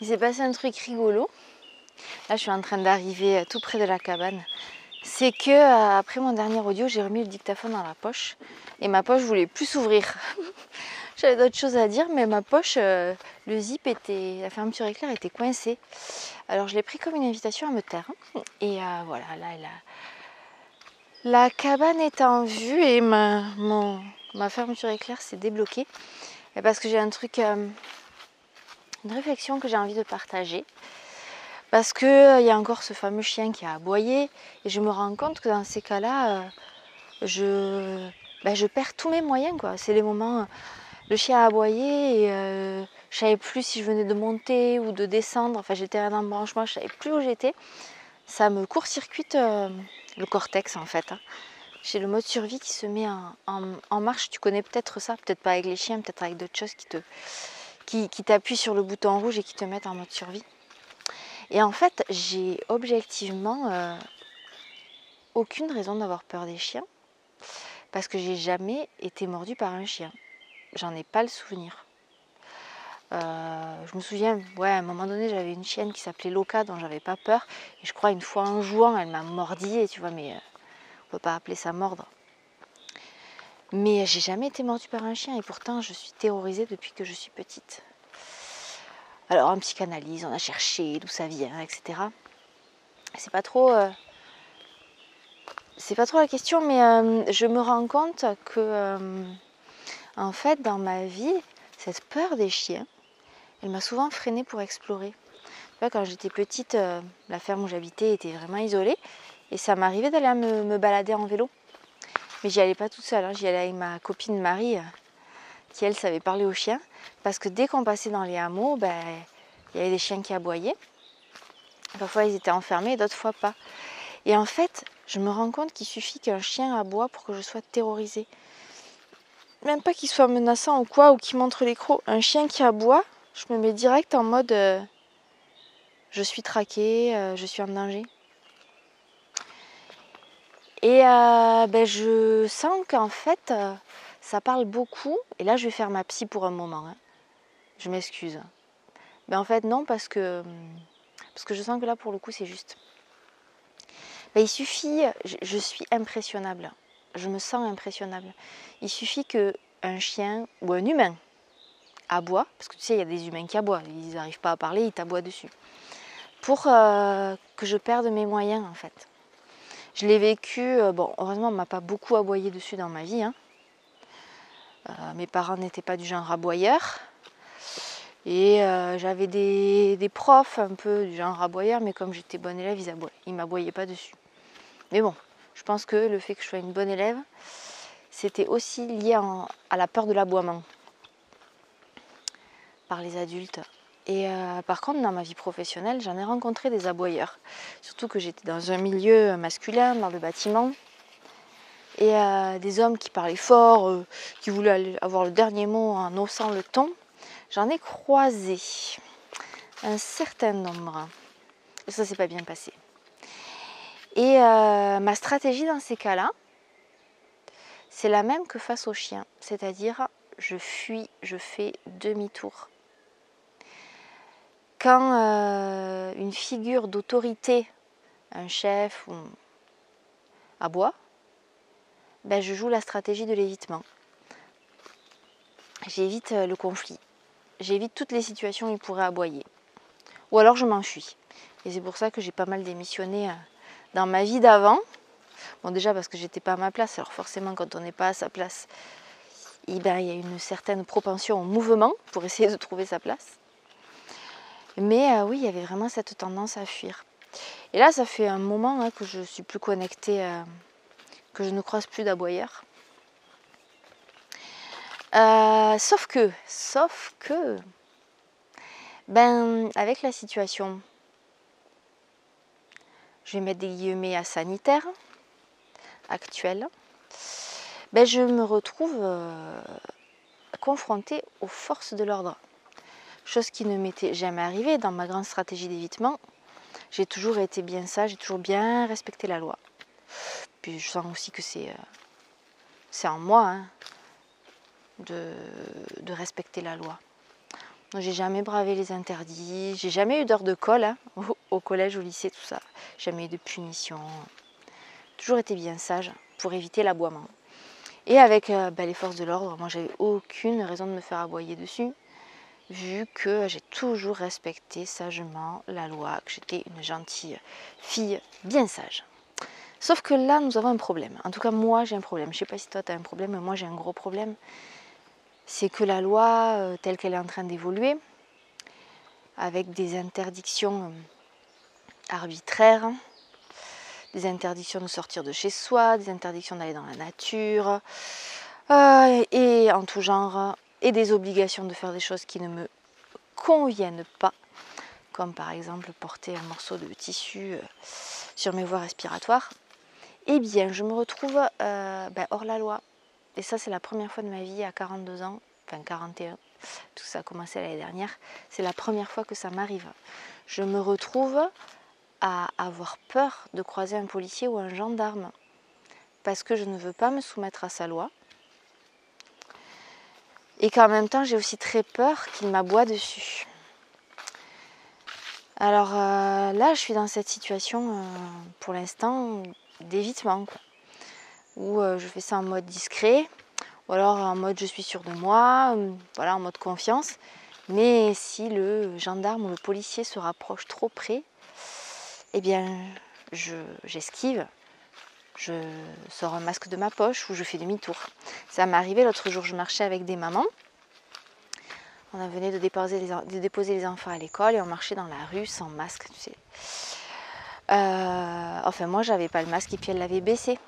[0.00, 1.30] Il s'est passé un truc rigolo.
[2.28, 4.44] Là, je suis en train d'arriver tout près de la cabane.
[5.02, 8.36] C'est que euh, après mon dernier audio, j'ai remis le dictaphone dans la poche
[8.80, 10.14] et ma poche voulait plus s'ouvrir.
[11.16, 13.14] J'avais d'autres choses à dire, mais ma poche, euh,
[13.46, 15.78] le zip était, la fermeture éclair était coincée.
[16.48, 18.10] Alors je l'ai pris comme une invitation à me taire.
[18.60, 19.68] Et euh, voilà, là,
[21.24, 23.44] la cabane est en vue et ma,
[24.34, 25.86] ma fermeture éclair s'est débloquée.
[26.56, 27.40] Et parce que j'ai un truc,
[29.06, 30.64] une réflexion que j'ai envie de partager
[31.70, 34.30] parce qu'il euh, y a encore ce fameux chien qui a aboyé
[34.64, 36.50] et je me rends compte que dans ces cas-là,
[37.22, 38.08] euh,
[38.44, 39.56] ben, je, perds tous mes moyens.
[39.76, 40.44] C'est les moments, euh,
[41.10, 44.92] le chien a aboyé et je je savais plus si je venais de monter ou
[44.92, 45.58] de descendre.
[45.58, 47.54] Enfin, j'étais dans le branchement, je savais plus où j'étais.
[48.26, 51.12] Ça me court-circuite le cortex en fait.
[51.12, 51.18] Hein.
[51.82, 53.06] J'ai le mode survie qui se met
[53.46, 54.28] en, marche.
[54.30, 56.98] Tu connais peut-être ça, peut-être pas avec les chiens, peut-être avec d'autres choses qui te
[57.86, 60.44] qui, qui t'appuient sur le bouton rouge et qui te mettent en mode survie.
[61.50, 63.96] Et en fait, j'ai objectivement euh,
[65.34, 66.84] aucune raison d'avoir peur des chiens
[67.92, 70.12] parce que j'ai jamais été mordue par un chien.
[70.74, 71.86] J'en ai pas le souvenir.
[73.12, 76.64] Euh, je me souviens, ouais, à un moment donné, j'avais une chienne qui s'appelait Loca
[76.64, 77.46] dont j'avais pas peur.
[77.82, 80.38] Et je crois une fois en jouant, elle m'a mordillée, tu vois, mais euh,
[81.06, 82.06] on peut pas appeler ça mordre.
[83.72, 87.04] Mais j'ai jamais été mordue par un chien et pourtant je suis terrorisée depuis que
[87.04, 87.82] je suis petite.
[89.28, 91.98] Alors en psychanalyse, on a cherché d'où ça vient, etc.
[93.16, 93.72] C'est pas trop.
[93.72, 93.90] Euh,
[95.76, 99.24] c'est pas trop la question, mais euh, je me rends compte que euh,
[100.16, 101.34] en fait dans ma vie,
[101.76, 102.86] cette peur des chiens,
[103.62, 105.12] elle m'a souvent freinée pour explorer.
[105.80, 106.76] quand j'étais petite,
[107.28, 108.96] la ferme où j'habitais était vraiment isolée
[109.50, 111.50] et ça m'arrivait d'aller me, balader en vélo.
[112.42, 113.32] Mais j'y allais pas toute seule, hein.
[113.32, 114.78] j'y allais avec ma copine Marie
[115.76, 116.80] qui elle savait parler aux chiens,
[117.22, 118.94] parce que dès qu'on passait dans les hameaux, ben,
[119.74, 120.76] il y avait des chiens qui aboyaient.
[121.98, 123.54] Parfois ils étaient enfermés, d'autres fois pas.
[124.24, 127.42] Et en fait, je me rends compte qu'il suffit qu'un chien aboie pour que je
[127.42, 128.26] sois terrorisée.
[129.64, 131.76] Même pas qu'il soit menaçant ou quoi, ou qu'il montre les.
[132.06, 134.80] Un chien qui aboie, je me mets direct en mode euh,
[136.10, 138.04] je suis traquée, euh, je suis en danger.
[140.82, 143.52] Et euh, ben, je sens qu'en fait,
[144.20, 145.18] ça parle beaucoup.
[145.38, 146.86] Et là, je vais faire ma psy pour un moment.
[146.86, 146.96] Hein.
[147.78, 148.40] Je m'excuse.
[149.28, 150.42] Mais en fait, non, parce que,
[151.34, 152.76] parce que je sens que là, pour le coup, c'est juste.
[154.34, 156.72] Ben, il suffit, je, suis impressionnable.
[157.14, 158.32] Je me sens impressionnable.
[158.82, 161.16] Il suffit que un chien ou un humain
[162.08, 164.52] aboie, parce que tu sais, il y a des humains qui aboient, ils n'arrivent pas
[164.52, 165.48] à parler, ils t'aboient dessus,
[166.40, 169.08] pour euh, que je perde mes moyens, en fait.
[169.96, 173.22] Je l'ai vécu, euh, bon, heureusement, on m'a pas beaucoup aboyé dessus dans ma vie,
[173.22, 173.32] hein,
[174.90, 176.98] euh, mes parents n'étaient pas du genre aboyeur.
[178.26, 182.78] Et euh, j'avais des, profs un peu du genre aboyeur, mais comme j'étais bonne élève,
[183.24, 184.14] ils ne m'aboyaient pas dessus.
[184.92, 185.14] Mais bon,
[185.54, 187.16] je pense que le fait que je sois une bonne élève,
[188.10, 189.18] c'était aussi lié
[189.70, 190.62] à la peur de l'aboiement
[192.86, 193.60] par les adultes.
[194.06, 197.38] Et euh, par contre, dans ma vie professionnelle, j'en ai rencontré des aboyeurs.
[197.82, 200.72] Surtout que j'étais dans un milieu masculin, dans le bâtiment
[201.98, 204.06] et euh, des hommes qui parlaient fort, euh,
[204.42, 206.92] qui voulaient avoir le dernier mot en haussant le ton.
[207.50, 208.58] J'en ai croisé
[209.82, 211.08] un certain nombre.
[211.88, 212.72] Et ça s'est pas bien passé.
[214.14, 216.30] Et ma stratégie dans ces cas-là,
[217.90, 219.26] c'est la même que face aux chiens.
[219.40, 222.68] C'est-à-dire, je fuis, je fais demi-tour.
[224.78, 227.66] Quand une figure d'autorité,
[228.32, 229.08] un chef
[230.60, 230.92] aboie,
[232.24, 233.82] ben, je joue la stratégie de l'évitement.
[235.86, 236.98] J'évite euh, le conflit.
[237.60, 239.44] J'évite toutes les situations où il pourrait aboyer.
[240.32, 241.16] Ou alors je m'enfuis.
[241.64, 243.34] Et c'est pour ça que j'ai pas mal démissionné euh,
[243.94, 244.80] dans ma vie d'avant.
[245.62, 246.98] Bon déjà parce que j'étais pas à ma place.
[246.98, 248.66] Alors forcément quand on n'est pas à sa place,
[249.68, 252.98] eh ben, il y a une certaine propension au mouvement pour essayer de trouver sa
[252.98, 253.38] place.
[254.76, 257.04] Mais euh, oui, il y avait vraiment cette tendance à fuir.
[257.72, 260.26] Et là, ça fait un moment hein, que je suis plus connectée
[261.34, 262.64] que je ne croise plus d'aboyeurs.
[265.14, 267.56] Euh, sauf que, sauf que,
[269.08, 270.80] ben, avec la situation,
[273.24, 274.86] je vais mettre des guillemets à sanitaire
[276.08, 276.68] actuelle,
[277.92, 279.60] ben, je me retrouve euh,
[280.60, 282.36] confrontée aux forces de l'ordre.
[283.26, 286.18] Chose qui ne m'était jamais arrivée dans ma grande stratégie d'évitement.
[286.90, 289.58] J'ai toujours été bien sage, j'ai toujours bien respecté la loi
[290.72, 293.66] je sens aussi que c'est euh, en moi hein,
[295.00, 296.98] de, respecter la loi.
[297.98, 300.96] J'ai jamais bravé les interdits, j'ai jamais eu d'heure de colle hein,
[301.50, 302.60] au, collège, au lycée, tout ça.
[302.98, 304.00] Jamais eu de punition.
[305.16, 307.26] Toujours été bien sage pour éviter l'aboiement.
[308.06, 311.18] Et avec euh, bah, les forces de l'ordre, moi j'avais aucune raison de me faire
[311.18, 311.90] aboyer dessus,
[312.70, 317.38] vu que j'ai toujours respecté sagement la loi, que j'étais une gentille
[317.80, 319.04] fille bien sage.
[319.78, 321.18] Sauf que là, nous avons un problème.
[321.24, 322.32] En tout cas, moi, j'ai un problème.
[322.32, 323.92] Je ne sais pas si toi, tu as un problème, mais moi, j'ai un gros
[323.92, 324.34] problème.
[325.46, 327.96] C'est que la loi, euh, telle qu'elle est en train d'évoluer,
[329.36, 330.90] avec des interdictions euh,
[332.08, 332.90] arbitraires,
[334.14, 337.80] des interdictions de sortir de chez soi, des interdictions d'aller dans la nature,
[338.70, 342.68] euh, et en tout genre, et des obligations de faire des choses qui ne me
[343.34, 344.32] conviennent pas,
[345.12, 347.56] comme par exemple porter un morceau de tissu
[348.34, 349.50] sur mes voies respiratoires
[350.26, 352.80] eh bien, je me retrouve euh, ben, hors la loi.
[353.36, 356.36] Et ça, c'est la première fois de ma vie à 42 ans, enfin 41,
[356.94, 358.10] tout ça a commencé l'année dernière.
[358.50, 359.86] C'est la première fois que ça m'arrive.
[360.46, 361.38] Je me retrouve
[362.20, 365.30] à avoir peur de croiser un policier ou un gendarme
[366.22, 368.10] parce que je ne veux pas me soumettre à sa loi.
[370.60, 373.46] Et qu'en même temps, j'ai aussi très peur qu'il m'aboie dessus.
[375.58, 378.02] Alors euh, là, je suis dans cette situation euh,
[378.60, 379.42] pour l'instant
[379.80, 380.46] d'évitement.
[381.56, 383.26] Où euh, je fais ça en mode discret,
[383.88, 387.14] ou alors en mode je suis sûr de moi, euh, voilà, en mode confiance.
[387.68, 391.22] Mais si le gendarme ou le policier se rapproche trop près,
[392.34, 392.78] eh bien,
[393.32, 394.65] j'esquive, je,
[396.10, 397.96] sors un masque de ma poche ou je fais demi-tour.
[398.48, 400.46] Ça m'est arrivé l'autre jour, je marchais avec des mamans.
[402.14, 405.68] On venait de déposer les, enfants à l'école et on marchait dans la rue sans
[405.68, 406.08] masque.
[407.70, 410.58] Euh, enfin, moi, j'avais pas le masque et puis elle l'avait baissé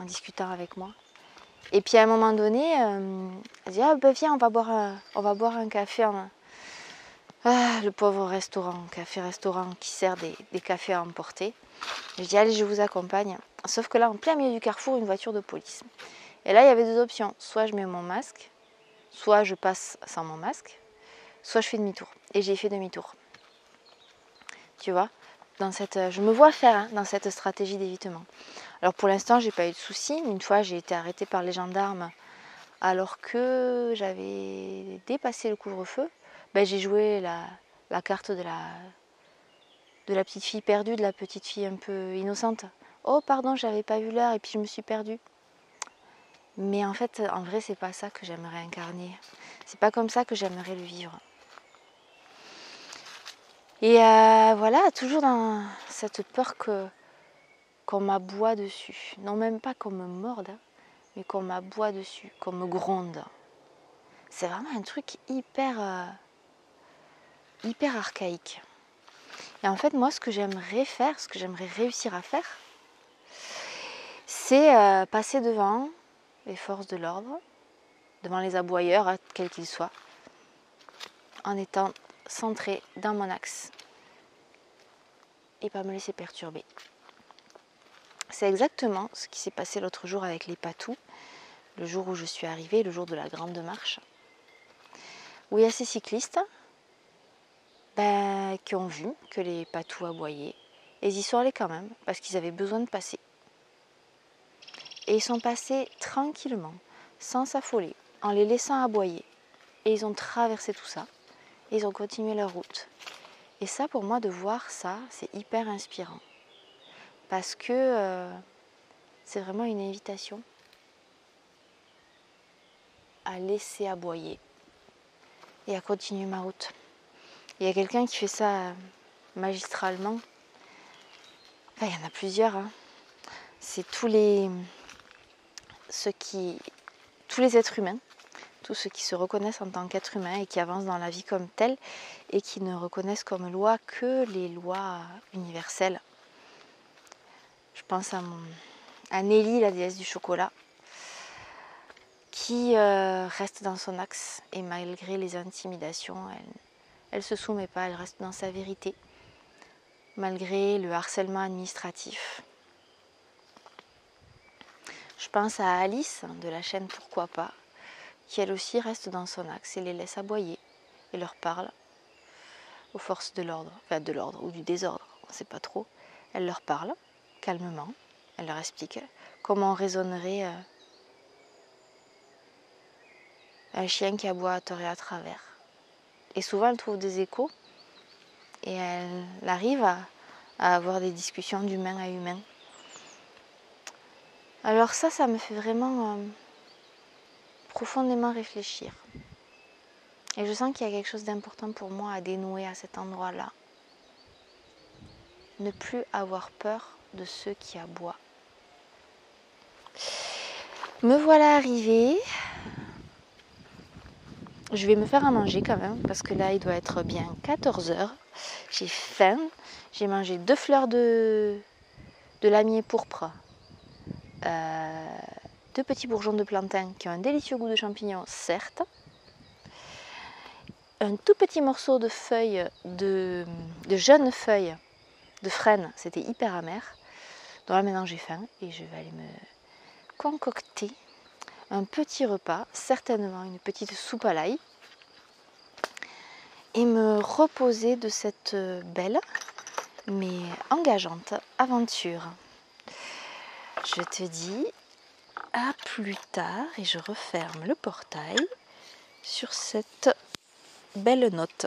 [0.00, 0.90] en discutant avec moi.
[1.72, 3.28] Et puis à un moment donné, euh,
[3.66, 6.04] elle dit Ah, ben viens, on va boire un, on va boire un café.
[7.50, 11.54] Ah, le pauvre restaurant, café-restaurant qui sert des, cafés à emporter.
[12.18, 13.38] Je dis Allez, je vous accompagne.
[13.64, 15.82] Sauf que là, en plein milieu du carrefour, une voiture de police.
[16.44, 17.34] Et là, il y avait deux options.
[17.38, 18.50] Soit je mets mon masque,
[19.10, 20.78] soit je passe sans mon masque,
[21.42, 22.08] soit je fais demi-tour.
[22.34, 23.14] Et j'ai fait demi-tour.
[24.78, 25.08] Tu vois
[25.72, 28.26] cette, euh, je me vois faire hein, dans cette stratégie d'évitement.
[28.82, 30.20] Alors pour l'instant, j'ai pas eu de soucis.
[30.26, 32.10] Une fois, j'ai été arrêtée par les gendarmes
[32.82, 36.10] alors que j'avais dépassé le couvre-feu.
[36.54, 38.58] Ben, j'ai joué la, carte de la,
[40.06, 42.64] de la petite fille perdue, de la petite fille un peu innocente.
[43.04, 45.18] Oh pardon, j'avais pas vu l'heure et puis je me suis perdue.
[46.56, 49.16] Mais en fait, en vrai, c'est pas ça que j'aimerais incarner.
[49.64, 51.18] C'est pas comme ça que j'aimerais le vivre.
[53.80, 56.88] Et euh, voilà, toujours dans cette peur que
[57.86, 59.14] qu'on m'aboie dessus.
[59.18, 60.58] Non, même pas qu'on me morde, hein,
[61.16, 63.24] mais qu'on m'aboie dessus, qu'on me gronde.
[64.28, 66.04] C'est vraiment un truc hyper, euh,
[67.64, 68.60] hyper archaïque.
[69.62, 72.46] Et en fait, moi, ce que j'aimerais faire, ce que j'aimerais réussir à faire,
[74.26, 75.88] c'est euh, passer devant
[76.46, 77.40] les forces de l'ordre,
[78.22, 79.90] devant les aboyeurs, hein, quels qu'ils soient,
[81.44, 81.92] en étant
[82.26, 83.70] centré dans mon axe
[85.62, 86.64] et pas me laisser perturber.
[88.30, 90.96] C'est exactement ce qui s'est passé l'autre jour avec les patous,
[91.78, 94.00] le jour où je suis arrivée, le jour de la grande marche,
[95.50, 96.38] où il y a ces cyclistes
[97.98, 100.54] ben, qui ont vu que les patous aboyaient
[101.02, 103.18] et ils y sont allés quand même parce qu'ils avaient besoin de passer.
[105.06, 106.74] Et ils sont passés tranquillement,
[107.18, 109.24] sans s'affoler, en les laissant aboyer.
[109.84, 111.06] Et ils ont traversé tout ça
[111.70, 112.88] ils ont continué leur route.
[113.60, 116.20] Et ça, pour moi, de voir ça, c'est hyper inspirant.
[117.28, 118.32] Parce que euh,
[119.24, 120.40] c'est vraiment une invitation
[123.24, 124.38] à laisser aboyer
[125.66, 126.72] et à continuer ma route.
[127.60, 128.72] Il y a quelqu'un qui fait ça
[129.36, 130.20] magistralement.
[131.76, 132.56] Enfin, il y en a plusieurs.
[132.56, 132.70] Hein.
[133.60, 134.48] C'est tous les
[135.88, 136.58] ceux qui
[137.28, 137.98] tous les êtres humains
[138.68, 141.22] tous ceux qui se reconnaissent en tant qu'être humain et qui avancent dans la vie
[141.22, 141.78] comme tel
[142.28, 144.98] et qui ne reconnaissent comme loi que les lois
[145.32, 146.02] universelles.
[147.72, 150.52] Je pense à Nelly, la déesse du chocolat,
[152.30, 156.67] qui euh, reste dans son axe et malgré les intimidations, elle
[157.16, 158.94] ne se soumet pas, elle reste dans sa vérité,
[160.16, 162.42] malgré le harcèlement administratif.
[165.18, 167.52] Je pense à Alice de la chaîne Pourquoi pas,
[168.28, 170.58] qui elle aussi reste dans son axe et les laisse aboyer
[171.12, 171.70] et leur parle
[172.94, 175.86] aux forces de l'ordre, enfin de l'ordre ou du désordre, on ne sait pas trop.
[176.32, 176.94] Elle leur parle
[177.40, 177.92] calmement,
[178.36, 179.00] elle leur explique
[179.42, 180.52] comment résonnerait euh,
[183.74, 185.47] un chien qui aboie à tort et à travers.
[186.34, 187.50] Et souvent, elle trouve des échos
[188.64, 189.98] et elle arrive à,
[190.58, 192.38] avoir des discussions d'humain à humain.
[194.64, 196.24] Alors ça, ça me fait vraiment euh,
[197.68, 198.92] profondément réfléchir.
[200.36, 202.98] Et je sens qu'il y a quelque chose d'important pour moi à dénouer à cet
[202.98, 203.52] endroit-là.
[205.60, 208.18] Ne plus avoir peur de ceux qui aboient.
[211.02, 212.18] Me voilà arrivée.
[214.72, 217.34] Je vais me faire à manger quand même, parce que là, il doit être bien
[217.42, 218.14] 14 heures.
[218.70, 219.38] J'ai faim.
[219.92, 221.58] J'ai mangé deux fleurs de,
[222.42, 223.30] de lamier pourpre,
[224.46, 225.06] euh,
[225.74, 228.82] deux petits bourgeons de plantain qui ont un délicieux goût de champignon, certes,
[231.00, 233.44] un tout petit morceau de feuilles, de,
[233.88, 234.76] jeunes feuilles
[235.42, 236.82] de frêne, c'était hyper amer.
[237.66, 239.28] Donc là maintenant j'ai faim et je vais aller me
[240.16, 240.90] concocter
[241.90, 244.58] petit repas, certainement une petite soupe à l'ail,
[246.74, 248.56] et me reposer de cette
[248.94, 249.20] belle
[250.06, 252.22] mais engageante aventure.
[253.84, 254.66] Je te dis
[255.52, 258.38] à plus tard et je referme le portail
[259.22, 260.10] sur cette
[260.96, 261.66] belle note.